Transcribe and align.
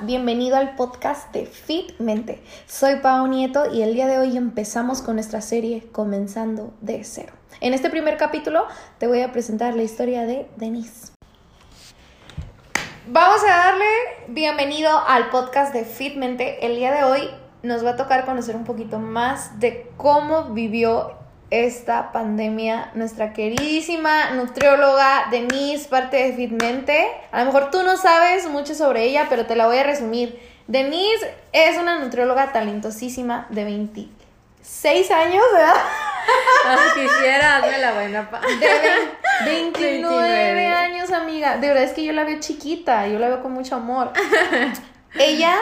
Bienvenido 0.00 0.56
al 0.56 0.74
podcast 0.74 1.32
de 1.32 1.46
Fit 1.46 2.00
Mente. 2.00 2.42
Soy 2.66 2.96
Pau 2.96 3.28
Nieto 3.28 3.72
y 3.72 3.82
el 3.82 3.94
día 3.94 4.08
de 4.08 4.18
hoy 4.18 4.36
empezamos 4.36 5.02
con 5.02 5.14
nuestra 5.14 5.40
serie 5.40 5.86
Comenzando 5.92 6.74
de 6.80 7.04
cero. 7.04 7.32
En 7.60 7.74
este 7.74 7.88
primer 7.88 8.16
capítulo 8.16 8.66
te 8.98 9.06
voy 9.06 9.20
a 9.20 9.30
presentar 9.30 9.76
la 9.76 9.84
historia 9.84 10.26
de 10.26 10.48
Denise. 10.56 11.12
Vamos 13.06 13.40
a 13.44 13.46
darle 13.46 13.86
bienvenido 14.26 14.90
al 15.06 15.30
podcast 15.30 15.72
de 15.72 15.84
Fit 15.84 16.16
Mente. 16.16 16.66
El 16.66 16.74
día 16.74 16.92
de 16.92 17.04
hoy 17.04 17.30
nos 17.62 17.84
va 17.84 17.90
a 17.90 17.96
tocar 17.96 18.24
conocer 18.24 18.56
un 18.56 18.64
poquito 18.64 18.98
más 18.98 19.60
de 19.60 19.92
cómo 19.96 20.54
vivió 20.54 21.12
esta 21.50 22.12
pandemia 22.12 22.90
nuestra 22.94 23.32
queridísima 23.32 24.30
nutrióloga 24.32 25.28
Denise, 25.30 25.88
parte 25.88 26.16
de 26.18 26.32
Fitmente. 26.34 27.08
A 27.32 27.40
lo 27.40 27.46
mejor 27.46 27.70
tú 27.70 27.82
no 27.82 27.96
sabes 27.96 28.48
mucho 28.48 28.74
sobre 28.74 29.04
ella, 29.04 29.26
pero 29.30 29.46
te 29.46 29.56
la 29.56 29.66
voy 29.66 29.78
a 29.78 29.82
resumir. 29.82 30.38
Denise 30.66 31.34
es 31.52 31.78
una 31.78 31.98
nutrióloga 31.98 32.52
talentosísima 32.52 33.46
de 33.48 33.64
26 33.64 35.10
años, 35.10 35.42
¿verdad? 35.54 35.74
quisiera, 36.94 37.56
hazme 37.56 37.78
la 37.78 37.92
buena 37.94 38.30
pa. 38.30 38.40
De 38.40 39.50
29 39.50 40.66
años, 40.74 41.10
amiga. 41.10 41.56
De 41.56 41.68
verdad 41.68 41.84
es 41.84 41.92
que 41.92 42.04
yo 42.04 42.12
la 42.12 42.24
veo 42.24 42.38
chiquita, 42.40 43.06
yo 43.06 43.18
la 43.18 43.28
veo 43.28 43.42
con 43.42 43.52
mucho 43.52 43.76
amor. 43.76 44.12
ella 45.18 45.56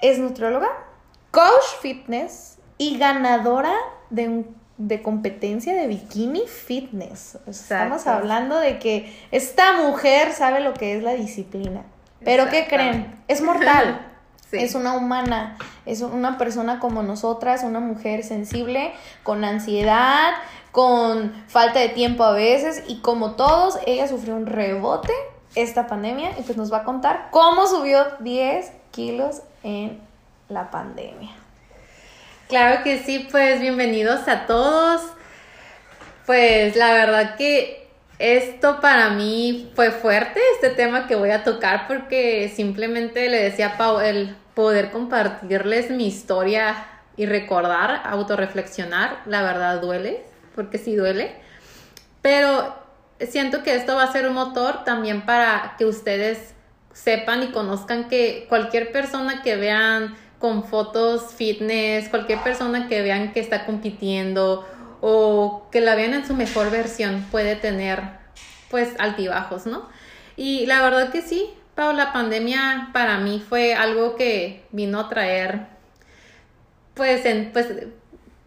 es 0.00 0.18
nutrióloga, 0.18 0.68
coach 1.32 1.80
fitness 1.80 2.58
y 2.78 2.98
ganadora 2.98 3.74
de 4.10 4.28
un 4.28 4.61
de 4.88 5.02
competencia 5.02 5.74
de 5.74 5.86
bikini 5.86 6.46
fitness. 6.46 7.38
Estamos 7.46 8.06
hablando 8.06 8.58
de 8.58 8.78
que 8.78 9.14
esta 9.30 9.74
mujer 9.74 10.32
sabe 10.32 10.60
lo 10.60 10.74
que 10.74 10.96
es 10.96 11.02
la 11.02 11.12
disciplina. 11.12 11.82
Pero 12.24 12.48
¿qué 12.48 12.66
creen? 12.68 13.14
Es 13.28 13.42
mortal. 13.42 14.08
Es 14.52 14.74
una 14.74 14.98
humana, 14.98 15.56
es 15.86 16.02
una 16.02 16.36
persona 16.36 16.78
como 16.78 17.02
nosotras, 17.02 17.64
una 17.64 17.80
mujer 17.80 18.22
sensible, 18.22 18.92
con 19.22 19.44
ansiedad, 19.44 20.34
con 20.72 21.32
falta 21.48 21.80
de 21.80 21.88
tiempo 21.88 22.22
a 22.22 22.32
veces 22.32 22.84
y 22.86 23.00
como 23.00 23.30
todos, 23.30 23.78
ella 23.86 24.06
sufrió 24.08 24.36
un 24.36 24.44
rebote 24.44 25.14
esta 25.54 25.86
pandemia 25.86 26.38
y 26.38 26.42
pues 26.42 26.58
nos 26.58 26.70
va 26.70 26.78
a 26.78 26.84
contar 26.84 27.28
cómo 27.30 27.66
subió 27.66 28.04
10 28.20 28.72
kilos 28.90 29.40
en 29.62 29.98
la 30.50 30.70
pandemia. 30.70 31.30
Claro 32.52 32.84
que 32.84 32.98
sí, 32.98 33.28
pues 33.30 33.62
bienvenidos 33.62 34.28
a 34.28 34.44
todos. 34.44 35.00
Pues 36.26 36.76
la 36.76 36.92
verdad 36.92 37.36
que 37.36 37.88
esto 38.18 38.78
para 38.82 39.08
mí 39.08 39.72
fue 39.74 39.90
fuerte, 39.90 40.38
este 40.56 40.68
tema 40.68 41.06
que 41.06 41.14
voy 41.14 41.30
a 41.30 41.44
tocar, 41.44 41.86
porque 41.88 42.52
simplemente 42.54 43.30
le 43.30 43.42
decía 43.42 43.68
a 43.68 43.78
Pau, 43.78 44.00
el 44.00 44.36
poder 44.52 44.90
compartirles 44.90 45.88
mi 45.88 46.06
historia 46.06 46.76
y 47.16 47.24
recordar, 47.24 48.02
autorreflexionar, 48.04 49.22
la 49.24 49.40
verdad 49.40 49.80
duele, 49.80 50.22
porque 50.54 50.76
sí 50.76 50.94
duele, 50.94 51.34
pero 52.20 52.76
siento 53.30 53.62
que 53.62 53.76
esto 53.76 53.96
va 53.96 54.02
a 54.02 54.12
ser 54.12 54.28
un 54.28 54.34
motor 54.34 54.84
también 54.84 55.24
para 55.24 55.76
que 55.78 55.86
ustedes 55.86 56.52
sepan 56.92 57.44
y 57.44 57.46
conozcan 57.46 58.10
que 58.10 58.44
cualquier 58.50 58.92
persona 58.92 59.40
que 59.40 59.56
vean 59.56 60.14
con 60.42 60.64
fotos 60.64 61.32
fitness, 61.32 62.08
cualquier 62.08 62.40
persona 62.40 62.88
que 62.88 63.00
vean 63.00 63.32
que 63.32 63.38
está 63.38 63.64
compitiendo 63.64 64.66
o 65.00 65.68
que 65.70 65.80
la 65.80 65.94
vean 65.94 66.14
en 66.14 66.26
su 66.26 66.34
mejor 66.34 66.72
versión 66.72 67.24
puede 67.30 67.54
tener 67.54 68.02
pues 68.68 68.90
altibajos, 68.98 69.66
¿no? 69.66 69.88
Y 70.36 70.66
la 70.66 70.82
verdad 70.82 71.12
que 71.12 71.22
sí, 71.22 71.48
la 71.76 72.12
pandemia 72.12 72.90
para 72.92 73.18
mí 73.18 73.40
fue 73.48 73.74
algo 73.74 74.16
que 74.16 74.64
vino 74.72 74.98
a 74.98 75.08
traer 75.08 75.68
pues 76.94 77.24
en 77.24 77.52
pues 77.52 77.68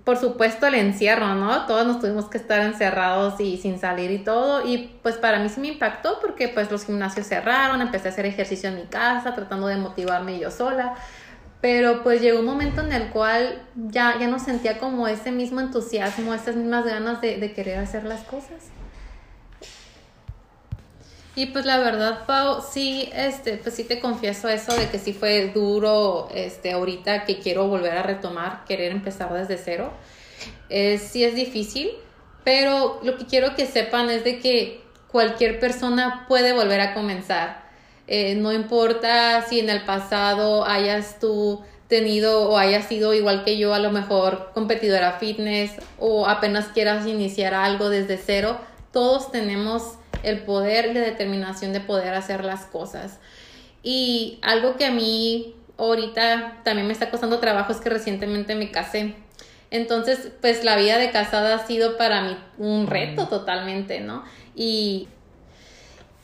por 0.04 0.18
supuesto 0.18 0.68
el 0.68 0.76
encierro, 0.76 1.34
¿no? 1.34 1.66
Todos 1.66 1.88
nos 1.88 2.00
tuvimos 2.02 2.26
que 2.26 2.38
estar 2.38 2.60
encerrados 2.60 3.40
y 3.40 3.58
sin 3.58 3.80
salir 3.80 4.12
y 4.12 4.20
todo. 4.20 4.68
Y 4.68 5.00
pues 5.02 5.16
para 5.16 5.40
mí 5.40 5.50
sí 5.50 5.60
me 5.62 5.70
impactó 5.70 6.20
porque 6.20 6.50
pues 6.50 6.70
los 6.70 6.86
gimnasios 6.86 7.26
cerraron, 7.26 7.82
empecé 7.82 8.10
a 8.10 8.12
hacer 8.12 8.26
ejercicio 8.26 8.70
en 8.70 8.76
mi 8.76 8.84
casa, 8.84 9.34
tratando 9.34 9.66
de 9.68 9.78
motivarme 9.78 10.38
yo 10.38 10.52
sola. 10.52 10.96
Pero 11.66 12.04
pues 12.04 12.22
llegó 12.22 12.42
un 12.42 12.46
momento 12.46 12.82
en 12.82 12.94
el 12.94 13.10
cual 13.10 13.60
ya, 13.74 14.20
ya 14.20 14.28
no 14.28 14.38
sentía 14.38 14.78
como 14.78 15.08
ese 15.08 15.32
mismo 15.32 15.60
entusiasmo, 15.60 16.32
esas 16.32 16.56
mismas 16.56 16.86
ganas 16.86 17.22
de, 17.22 17.54
querer 17.54 17.80
hacer 17.80 18.04
las 18.04 18.22
cosas. 18.22 18.66
Y 21.36 21.48
pues 21.48 21.66
la 21.66 21.80
verdad, 21.80 22.28
Pau, 22.28 22.62
sí, 22.62 23.10
este, 23.16 23.58
pues 23.58 23.74
sí 23.74 23.84
te 23.84 24.00
confieso 24.00 24.48
eso 24.48 24.78
de 24.78 24.90
que 24.90 25.00
sí 25.00 25.12
fue 25.12 25.48
duro, 25.56 26.30
este, 26.36 26.72
ahorita 26.72 27.26
que 27.26 27.40
quiero 27.40 27.68
volver 27.68 27.94
a 27.94 28.04
retomar, 28.04 28.64
querer 28.66 28.92
empezar 28.92 29.34
desde 29.34 29.58
cero. 29.58 29.92
sí 30.70 31.24
es 31.24 31.34
difícil, 31.34 31.90
pero 32.44 33.00
lo 33.02 33.18
que 33.18 33.26
quiero 33.26 33.56
que 33.56 33.66
sepan 33.66 34.12
es 34.12 34.24
de 34.24 34.38
que 34.38 34.84
cualquier 35.08 35.60
persona 35.60 36.26
puede 36.28 36.54
volver 36.54 36.82
a 36.82 36.94
comenzar. 36.94 37.65
Eh, 38.08 38.36
no 38.36 38.54
importa 38.54 39.44
si 39.48 39.60
en 39.60 39.70
el 39.70 39.84
pasado 39.84 40.66
hayas 40.66 41.20
tú 41.20 41.62
tenido 41.88 42.50
o 42.50 42.58
hayas 42.58 42.86
sido 42.86 43.14
igual 43.14 43.44
que 43.44 43.58
yo, 43.58 43.74
a 43.74 43.80
lo 43.80 43.92
mejor 43.92 44.52
competidora 44.54 45.14
fitness 45.14 45.72
o 46.00 46.28
apenas 46.28 46.68
quieras 46.68 47.06
iniciar 47.08 47.54
algo 47.54 47.90
desde 47.90 48.18
cero, 48.18 48.60
todos 48.92 49.32
tenemos 49.32 49.96
el 50.24 50.42
poder 50.42 50.94
la 50.96 51.02
determinación 51.02 51.74
de 51.74 51.80
poder 51.80 52.14
hacer 52.14 52.44
las 52.44 52.66
cosas. 52.66 53.20
Y 53.84 54.40
algo 54.42 54.78
que 54.78 54.86
a 54.86 54.92
mí 54.92 55.56
ahorita 55.78 56.62
también 56.64 56.88
me 56.88 56.94
está 56.94 57.12
costando 57.12 57.40
trabajo 57.40 57.72
es 57.72 57.80
que 57.80 57.90
recientemente 57.90 58.56
me 58.56 58.72
casé. 58.72 59.16
Entonces, 59.72 60.32
pues 60.42 60.64
la 60.64 60.78
vida 60.78 60.98
de 60.98 61.12
casada 61.12 61.56
ha 61.56 61.68
sido 61.68 61.98
para 61.98 62.22
mí 62.22 62.38
un 62.58 62.88
reto 62.88 63.28
totalmente, 63.28 64.00
¿no? 64.00 64.24
Y 64.56 65.08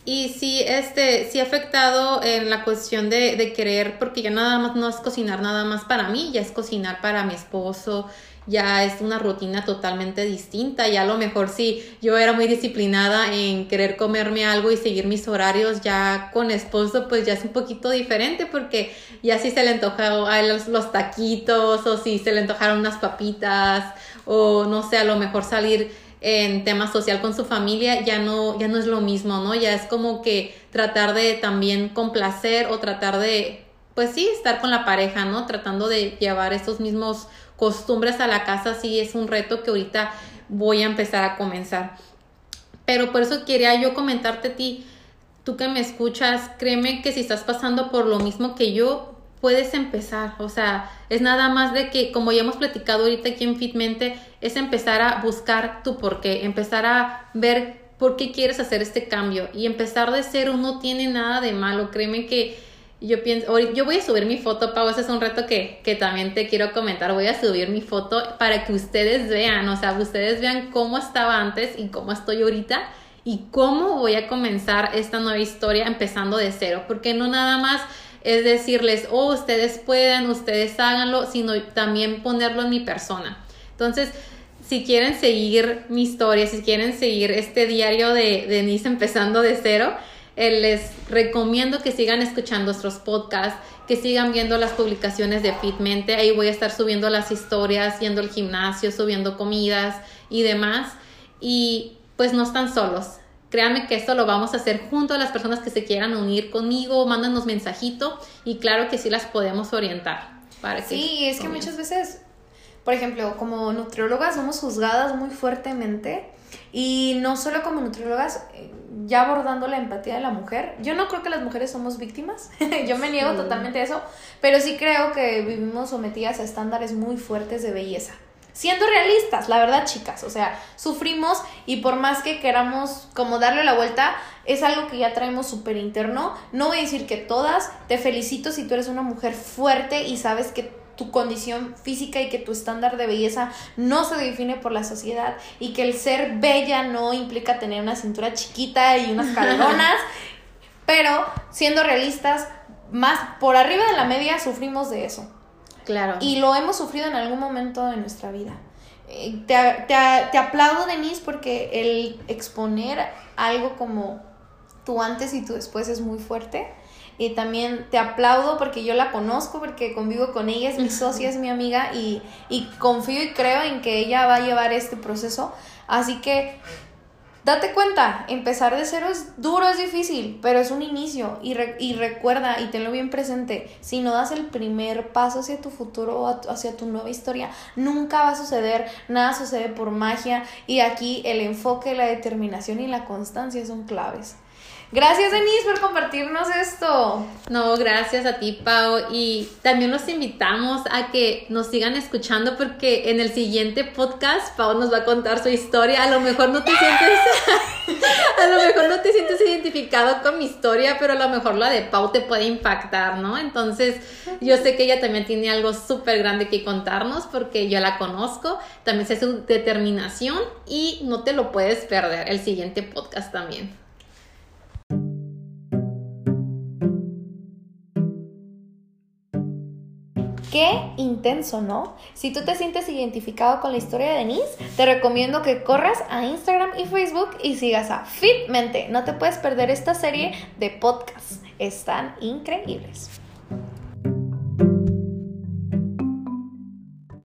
y 0.06 0.30
sí, 0.30 0.62
este, 0.66 1.30
sí 1.30 1.40
ha 1.40 1.44
afectado 1.44 2.24
en 2.24 2.50
la 2.50 2.64
cuestión 2.64 3.10
de, 3.10 3.36
de, 3.36 3.54
querer, 3.54 4.00
porque 4.00 4.22
ya 4.22 4.32
nada 4.32 4.58
más 4.58 4.76
no 4.76 4.90
es 4.90 4.96
cocinar 4.96 5.42
nada 5.42 5.64
más 5.64 5.84
para 5.84 6.10
mí, 6.10 6.32
ya 6.34 6.42
es 6.42 6.52
cocinar 6.52 7.02
para 7.02 7.24
mi 7.24 7.36
esposo, 7.36 8.10
ya 8.48 8.84
es 8.84 9.02
una 9.02 9.20
rutina 9.20 9.64
totalmente 9.64 10.26
distinta, 10.26 10.88
ya 10.88 11.04
a 11.04 11.06
lo 11.06 11.18
mejor 11.18 11.50
sí, 11.50 11.86
yo 12.02 12.18
era 12.18 12.34
muy 12.34 12.48
disciplinada 12.48 13.34
en 13.34 13.68
querer 13.68 13.98
comerme 13.98 14.46
algo 14.46 14.72
y 14.72 14.78
seguir 14.78 15.06
mis 15.06 15.28
horarios, 15.28 15.82
ya 15.82 16.32
con 16.34 16.50
esposo 16.50 17.08
pues 17.08 17.26
ya 17.26 17.34
es 17.34 17.44
un 17.44 17.52
poquito 17.52 17.92
diferente 17.92 18.48
porque 18.48 18.96
ya 19.22 19.38
si 19.38 19.52
se 19.52 19.64
le 19.64 19.70
antojaron 19.70 20.28
los, 20.48 20.68
los 20.68 20.92
taquitos 20.92 21.86
o 21.86 21.98
si 21.98 22.18
se 22.18 22.32
le 22.32 22.42
antojaron 22.42 22.80
unas 22.80 22.98
papitas 22.98 23.94
o 24.26 24.66
no 24.66 24.88
sé, 24.90 24.98
a 24.98 25.04
lo 25.04 25.18
mejor 25.18 25.44
salir 25.44 25.92
en 26.22 26.64
tema 26.64 26.92
social 26.92 27.20
con 27.20 27.36
su 27.36 27.46
familia 27.46 28.02
ya 28.02 28.20
no, 28.20 28.58
ya 28.60 28.68
no 28.68 28.78
es 28.78 28.86
lo 28.86 29.02
mismo, 29.02 29.40
¿no? 29.40 29.56
Ya 29.56 29.74
es 29.74 29.82
como 29.84 30.22
que 30.22 30.56
tratar 30.72 31.16
de 31.16 31.34
también 31.34 31.90
complacer 31.90 32.68
o 32.68 32.80
tratar 32.80 33.18
de, 33.18 33.66
pues 33.96 34.12
sí, 34.12 34.30
estar 34.32 34.62
con 34.62 34.70
la 34.70 34.86
pareja, 34.86 35.26
¿no? 35.26 35.48
Tratando 35.48 35.88
de 35.88 36.12
llevar 36.20 36.54
esos 36.54 36.80
mismos 36.80 37.28
costumbres 37.58 38.20
a 38.20 38.28
la 38.28 38.44
casa, 38.44 38.76
sí 38.76 39.00
es 39.00 39.16
un 39.16 39.28
reto 39.28 39.64
que 39.64 39.72
ahorita 39.72 40.14
voy 40.48 40.84
a 40.84 40.86
empezar 40.86 41.24
a 41.24 41.38
comenzar. 41.38 41.98
Pero 42.86 43.12
por 43.12 43.22
eso 43.22 43.46
quería 43.46 43.80
yo 43.82 43.96
comentarte 43.96 44.50
a 44.50 44.56
ti, 44.56 44.86
tú 45.44 45.58
que 45.58 45.68
me 45.68 45.80
escuchas, 45.80 46.52
créeme 46.60 47.02
que 47.02 47.12
si 47.12 47.22
estás 47.22 47.42
pasando 47.42 47.90
por 47.90 48.06
lo 48.06 48.20
mismo 48.20 48.54
que 48.54 48.74
yo, 48.74 49.11
puedes 49.42 49.74
empezar. 49.74 50.36
O 50.38 50.48
sea, 50.48 50.90
es 51.10 51.20
nada 51.20 51.50
más 51.50 51.74
de 51.74 51.90
que, 51.90 52.12
como 52.12 52.32
ya 52.32 52.42
hemos 52.42 52.56
platicado 52.56 53.04
ahorita 53.04 53.30
aquí 53.30 53.44
en 53.44 53.58
Fitmente, 53.58 54.16
es 54.40 54.56
empezar 54.56 55.02
a 55.02 55.22
buscar 55.22 55.84
tu 55.84 55.98
por 55.98 56.22
qué, 56.22 56.46
empezar 56.46 56.86
a 56.86 57.30
ver 57.34 57.82
por 57.98 58.16
qué 58.16 58.32
quieres 58.32 58.60
hacer 58.60 58.82
este 58.82 59.08
cambio. 59.08 59.50
Y 59.54 59.66
empezar 59.66 60.12
de 60.12 60.24
cero 60.24 60.56
no 60.58 60.80
tiene 60.80 61.08
nada 61.08 61.42
de 61.42 61.52
malo. 61.52 61.92
Créeme 61.92 62.28
que 62.28 62.58
yo 63.02 63.24
pienso, 63.24 63.58
yo 63.58 63.84
voy 63.84 63.98
a 63.98 64.02
subir 64.02 64.28
mi 64.28 64.38
foto, 64.38 64.76
Pau, 64.76 64.88
ese 64.88 65.02
es 65.02 65.10
un 65.10 65.20
reto 65.20 65.48
que, 65.48 65.82
que 65.84 65.96
también 65.96 66.36
te 66.36 66.48
quiero 66.48 66.72
comentar. 66.72 67.14
Voy 67.14 67.26
a 67.26 67.40
subir 67.40 67.70
mi 67.70 67.82
foto 67.82 68.22
para 68.38 68.64
que 68.64 68.74
ustedes 68.74 69.28
vean, 69.28 69.68
o 69.70 69.76
sea, 69.76 69.94
ustedes 69.94 70.40
vean 70.40 70.70
cómo 70.72 71.00
estaba 71.00 71.40
antes 71.40 71.80
y 71.80 71.88
cómo 71.88 72.12
estoy 72.12 72.44
ahorita 72.44 72.84
y 73.24 73.46
cómo 73.52 73.98
voy 73.98 74.16
a 74.16 74.28
comenzar 74.28 74.92
esta 74.94 75.20
nueva 75.20 75.40
historia 75.40 75.86
empezando 75.86 76.38
de 76.38 76.52
cero. 76.52 76.84
Porque 76.88 77.16
no 77.16 77.28
nada 77.28 77.58
más 77.58 77.82
es 78.24 78.44
decirles, 78.44 79.08
oh, 79.12 79.34
ustedes 79.34 79.80
pueden, 79.80 80.30
ustedes 80.30 80.80
háganlo, 80.80 81.26
sino 81.26 81.60
también 81.62 82.22
ponerlo 82.22 82.64
en 82.64 82.70
mi 82.70 82.82
persona. 82.82 83.44
Entonces, 83.72 84.10
si 84.68 84.84
quieren 84.84 85.20
seguir 85.20 85.86
mi 85.90 86.04
historia, 86.04 86.46
si 86.48 86.62
quieren 86.62 86.98
seguir 86.98 87.32
este 87.32 87.66
diario 87.66 88.14
de 88.14 88.46
Denise 88.48 88.88
empezando 88.88 89.42
de 89.42 89.60
cero, 89.62 89.94
eh, 90.36 90.62
les 90.62 90.92
recomiendo 91.10 91.82
que 91.82 91.92
sigan 91.92 92.22
escuchando 92.22 92.66
nuestros 92.66 92.96
podcasts, 92.96 93.60
que 93.88 93.96
sigan 93.96 94.32
viendo 94.32 94.58
las 94.58 94.72
publicaciones 94.72 95.44
de 95.44 95.54
Fitmente. 95.54 96.16
Ahí 96.16 96.32
voy 96.32 96.48
a 96.48 96.52
estar 96.52 96.72
subiendo 96.72 97.10
las 97.10 97.32
historias, 97.32 98.00
yendo 98.00 98.22
al 98.22 98.30
gimnasio, 98.30 98.92
subiendo 98.92 99.36
comidas 99.38 99.96
y 100.30 100.44
demás. 100.44 100.94
Y 101.42 101.94
pues 102.16 102.34
no 102.34 102.44
están 102.44 102.74
solos 102.74 103.21
Créanme 103.52 103.86
que 103.86 103.96
esto 103.96 104.16
lo 104.16 104.26
vamos 104.26 104.54
a 104.54 104.58
hacer 104.58 104.80
junto 104.90 105.14
a 105.14 105.18
las 105.18 105.32
personas 105.32 105.60
que 105.60 105.70
se 105.70 105.84
quieran 105.84 106.16
unir 106.16 106.50
conmigo, 106.52 107.06
mándanos 107.06 107.46
mensajito 107.46 108.18
y 108.46 108.60
claro 108.60 108.88
que 108.90 108.98
sí 108.98 109.10
las 109.10 109.26
podemos 109.26 109.74
orientar. 109.74 110.40
Para 110.62 110.82
sí, 110.82 111.26
es 111.26 111.42
que 111.42 111.50
muchas 111.50 111.76
veces, 111.76 112.22
por 112.86 112.94
ejemplo, 112.94 113.36
como 113.36 113.74
nutriólogas 113.74 114.36
somos 114.36 114.60
juzgadas 114.60 115.18
muy 115.18 115.32
fuertemente 115.32 116.30
y 116.72 117.18
no 117.22 117.36
solo 117.36 117.62
como 117.62 117.82
nutriólogas, 117.82 118.46
eh, 118.54 118.72
ya 119.06 119.24
abordando 119.24 119.68
la 119.68 119.78
empatía 119.78 120.16
de 120.16 120.22
la 120.22 120.30
mujer. 120.30 120.76
Yo 120.82 120.96
no 120.96 121.10
creo 121.10 121.22
que 121.22 121.30
las 121.30 121.42
mujeres 121.42 121.72
somos 121.72 121.98
víctimas, 121.98 122.52
yo 122.88 122.98
me 122.98 123.12
niego 123.12 123.34
totalmente 123.34 123.82
a 123.82 123.84
eso, 123.84 124.02
pero 124.40 124.62
sí 124.62 124.78
creo 124.78 125.12
que 125.12 125.42
vivimos 125.42 125.90
sometidas 125.90 126.40
a 126.40 126.44
estándares 126.44 126.94
muy 126.94 127.18
fuertes 127.18 127.64
de 127.64 127.72
belleza 127.72 128.14
siendo 128.54 128.86
realistas, 128.88 129.50
la 129.50 129.60
verdad, 129.60 129.86
chicas, 129.86 130.24
o 130.24 130.30
sea, 130.30 130.60
sufrimos 130.76 131.42
y 131.66 131.78
por 131.78 131.96
más 131.96 132.22
que 132.24 132.40
queramos 132.40 133.08
como 133.14 133.40
darle 133.40 133.64
la 133.64 133.74
vuelta, 133.74 134.16
es 134.46 134.64
algo 134.64 134.88
que 134.88 134.98
ya 134.98 135.14
traemos 135.14 135.48
súper 135.48 135.78
interno. 135.78 136.34
No 136.52 136.68
voy 136.68 136.80
a 136.80 136.82
decir 136.82 137.08
que 137.08 137.18
todas, 137.18 137.72
te 137.88 137.98
felicito 137.98 138.52
si 138.52 138.68
tú 138.68 138.74
eres 138.74 138.88
una 138.88 139.02
mujer 139.02 139.34
fuerte 139.34 140.04
y 140.04 140.18
sabes 140.18 140.48
que 140.48 140.82
tu 140.96 141.10
condición 141.10 141.76
física 141.82 142.22
y 142.22 142.30
que 142.30 142.38
tu 142.38 142.52
estándar 142.52 142.98
de 142.98 143.08
belleza 143.08 143.52
no 143.78 144.04
se 144.04 144.16
define 144.18 144.58
por 144.58 144.72
la 144.72 144.84
sociedad 144.84 145.36
y 145.60 145.74
que 145.74 145.84
el 145.84 145.94
ser 145.94 146.34
bella 146.36 146.84
no 146.84 147.14
implica 147.14 147.60
tener 147.60 147.82
una 147.82 147.96
cintura 147.96 148.34
chiquita 148.34 148.98
y 148.98 149.12
unas 149.12 149.28
caderonas, 149.36 149.96
pero 150.86 151.26
siendo 151.50 151.84
realistas, 151.84 152.48
más 152.92 153.20
por 153.40 153.56
arriba 153.56 153.86
de 153.88 153.94
la 153.94 154.06
media 154.06 154.38
sufrimos 154.40 154.90
de 154.90 155.06
eso. 155.06 155.32
Claro. 155.86 156.18
Y 156.22 156.38
lo 156.38 156.56
hemos 156.56 156.78
sufrido 156.78 157.08
en 157.08 157.16
algún 157.16 157.40
momento 157.40 157.86
de 157.88 157.98
nuestra 157.98 158.32
vida. 158.32 158.54
Eh, 159.08 159.44
te, 159.46 159.56
te, 159.88 159.96
te 160.32 160.38
aplaudo, 160.38 160.86
Denise, 160.86 161.22
porque 161.24 161.70
el 161.74 162.20
exponer 162.28 163.00
algo 163.36 163.76
como 163.76 164.22
tu 164.86 165.02
antes 165.02 165.34
y 165.34 165.46
tu 165.46 165.54
después 165.54 165.88
es 165.88 166.02
muy 166.02 166.20
fuerte. 166.20 166.68
Y 167.18 167.32
también 167.32 167.88
te 167.92 168.00
aplaudo 168.00 168.58
porque 168.58 168.84
yo 168.84 168.96
la 168.96 169.12
conozco, 169.12 169.60
porque 169.60 169.94
convivo 169.94 170.32
con 170.32 170.50
ella, 170.50 170.70
es 170.70 170.80
mi 170.80 170.90
socia, 170.90 171.30
es 171.30 171.38
mi 171.38 171.50
amiga 171.50 171.94
y, 171.94 172.22
y 172.50 172.66
confío 172.80 173.22
y 173.22 173.34
creo 173.34 173.62
en 173.62 173.82
que 173.82 174.00
ella 174.00 174.26
va 174.26 174.36
a 174.36 174.40
llevar 174.40 174.74
este 174.74 174.98
proceso. 174.98 175.54
Así 175.88 176.22
que 176.22 176.60
Date 177.44 177.74
cuenta, 177.74 178.26
empezar 178.30 178.78
de 178.78 178.86
cero 178.86 179.08
es 179.12 179.42
duro, 179.42 179.68
es 179.68 179.80
difícil, 179.80 180.38
pero 180.44 180.60
es 180.60 180.70
un 180.70 180.84
inicio 180.84 181.40
y, 181.42 181.58
y, 181.80 181.96
recuerda 181.96 182.62
y 182.62 182.68
tenlo 182.68 182.92
bien 182.92 183.10
presente, 183.10 183.76
si 183.82 184.02
no 184.02 184.12
das 184.14 184.30
el 184.30 184.46
primer 184.46 185.12
paso 185.12 185.40
hacia 185.40 185.60
tu 185.60 185.72
futuro 185.72 186.22
o 186.22 186.28
hacia 186.52 186.78
tu 186.78 186.86
nueva 186.86 187.10
historia, 187.10 187.50
nunca 187.76 188.22
va 188.22 188.30
a 188.30 188.36
suceder, 188.36 188.86
nada 189.08 189.34
sucede 189.34 189.70
por 189.70 189.90
magia 189.90 190.44
y 190.68 190.82
aquí 190.82 191.24
el 191.26 191.42
enfoque, 191.42 191.96
la 191.96 192.06
determinación 192.06 192.80
y 192.80 192.86
la 192.86 193.06
constancia 193.06 193.66
son 193.66 193.86
claves. 193.86 194.36
Gracias, 194.94 195.32
Denise, 195.32 195.64
por 195.64 195.80
compartirnos 195.80 196.50
esto. 196.54 197.26
No, 197.50 197.78
gracias 197.78 198.26
a 198.26 198.40
ti, 198.40 198.60
Pau. 198.62 199.00
Y 199.10 199.48
también 199.62 199.90
los 199.90 200.06
invitamos 200.10 200.82
a 200.92 201.12
que 201.12 201.46
nos 201.48 201.68
sigan 201.68 201.96
escuchando 201.96 202.58
porque 202.58 203.10
en 203.10 203.22
el 203.22 203.32
siguiente 203.32 203.86
podcast 203.86 204.54
Pau 204.58 204.78
nos 204.78 204.92
va 204.92 204.98
a 204.98 205.06
contar 205.06 205.42
su 205.42 205.48
historia. 205.48 206.04
A 206.04 206.10
lo 206.10 206.20
mejor 206.20 206.50
no 206.50 206.62
te 206.66 206.72
sientes, 206.72 207.20
a 208.44 208.48
lo 208.48 208.58
mejor 208.58 208.90
no 208.90 209.00
te 209.00 209.14
sientes 209.14 209.40
identificado 209.40 210.22
con 210.24 210.38
mi 210.38 210.44
historia, 210.44 210.98
pero 211.00 211.14
a 211.14 211.16
lo 211.16 211.30
mejor 211.30 211.56
la 211.56 211.70
de 211.70 211.84
Pau 211.84 212.12
te 212.12 212.20
puede 212.20 212.44
impactar, 212.44 213.20
¿no? 213.20 213.38
Entonces, 213.38 213.96
yo 214.42 214.58
sé 214.58 214.76
que 214.76 214.84
ella 214.84 215.00
también 215.00 215.24
tiene 215.24 215.50
algo 215.50 215.74
súper 215.74 216.18
grande 216.18 216.50
que 216.50 216.66
contarnos 216.66 217.28
porque 217.28 217.70
yo 217.70 217.80
la 217.80 217.98
conozco. 217.98 218.60
También 218.84 219.08
sé 219.08 219.18
su 219.18 219.46
determinación 219.46 220.38
y 220.68 221.00
no 221.04 221.24
te 221.24 221.32
lo 221.32 221.54
puedes 221.54 221.86
perder 221.86 222.30
el 222.30 222.42
siguiente 222.42 222.84
podcast 222.84 223.32
también. 223.32 223.81
Qué 230.52 230.82
intenso, 230.98 231.62
¿no? 231.62 231.94
Si 232.14 232.34
tú 232.34 232.44
te 232.44 232.56
sientes 232.56 232.90
identificado 232.90 233.62
con 233.62 233.72
la 233.72 233.78
historia 233.78 234.12
de 234.12 234.18
Denise, 234.18 234.58
te 234.76 234.86
recomiendo 234.86 235.42
que 235.42 235.64
corras 235.64 236.04
a 236.10 236.26
Instagram 236.26 236.72
y 236.78 236.86
Facebook 236.86 237.30
y 237.42 237.56
sigas 237.56 237.90
a 237.90 238.04
Fitmente. 238.04 238.90
No 238.90 239.06
te 239.06 239.14
puedes 239.14 239.38
perder 239.38 239.70
esta 239.70 239.94
serie 239.94 240.34
de 240.60 240.70
podcasts. 240.70 241.40
Están 241.58 242.16
increíbles. 242.20 243.21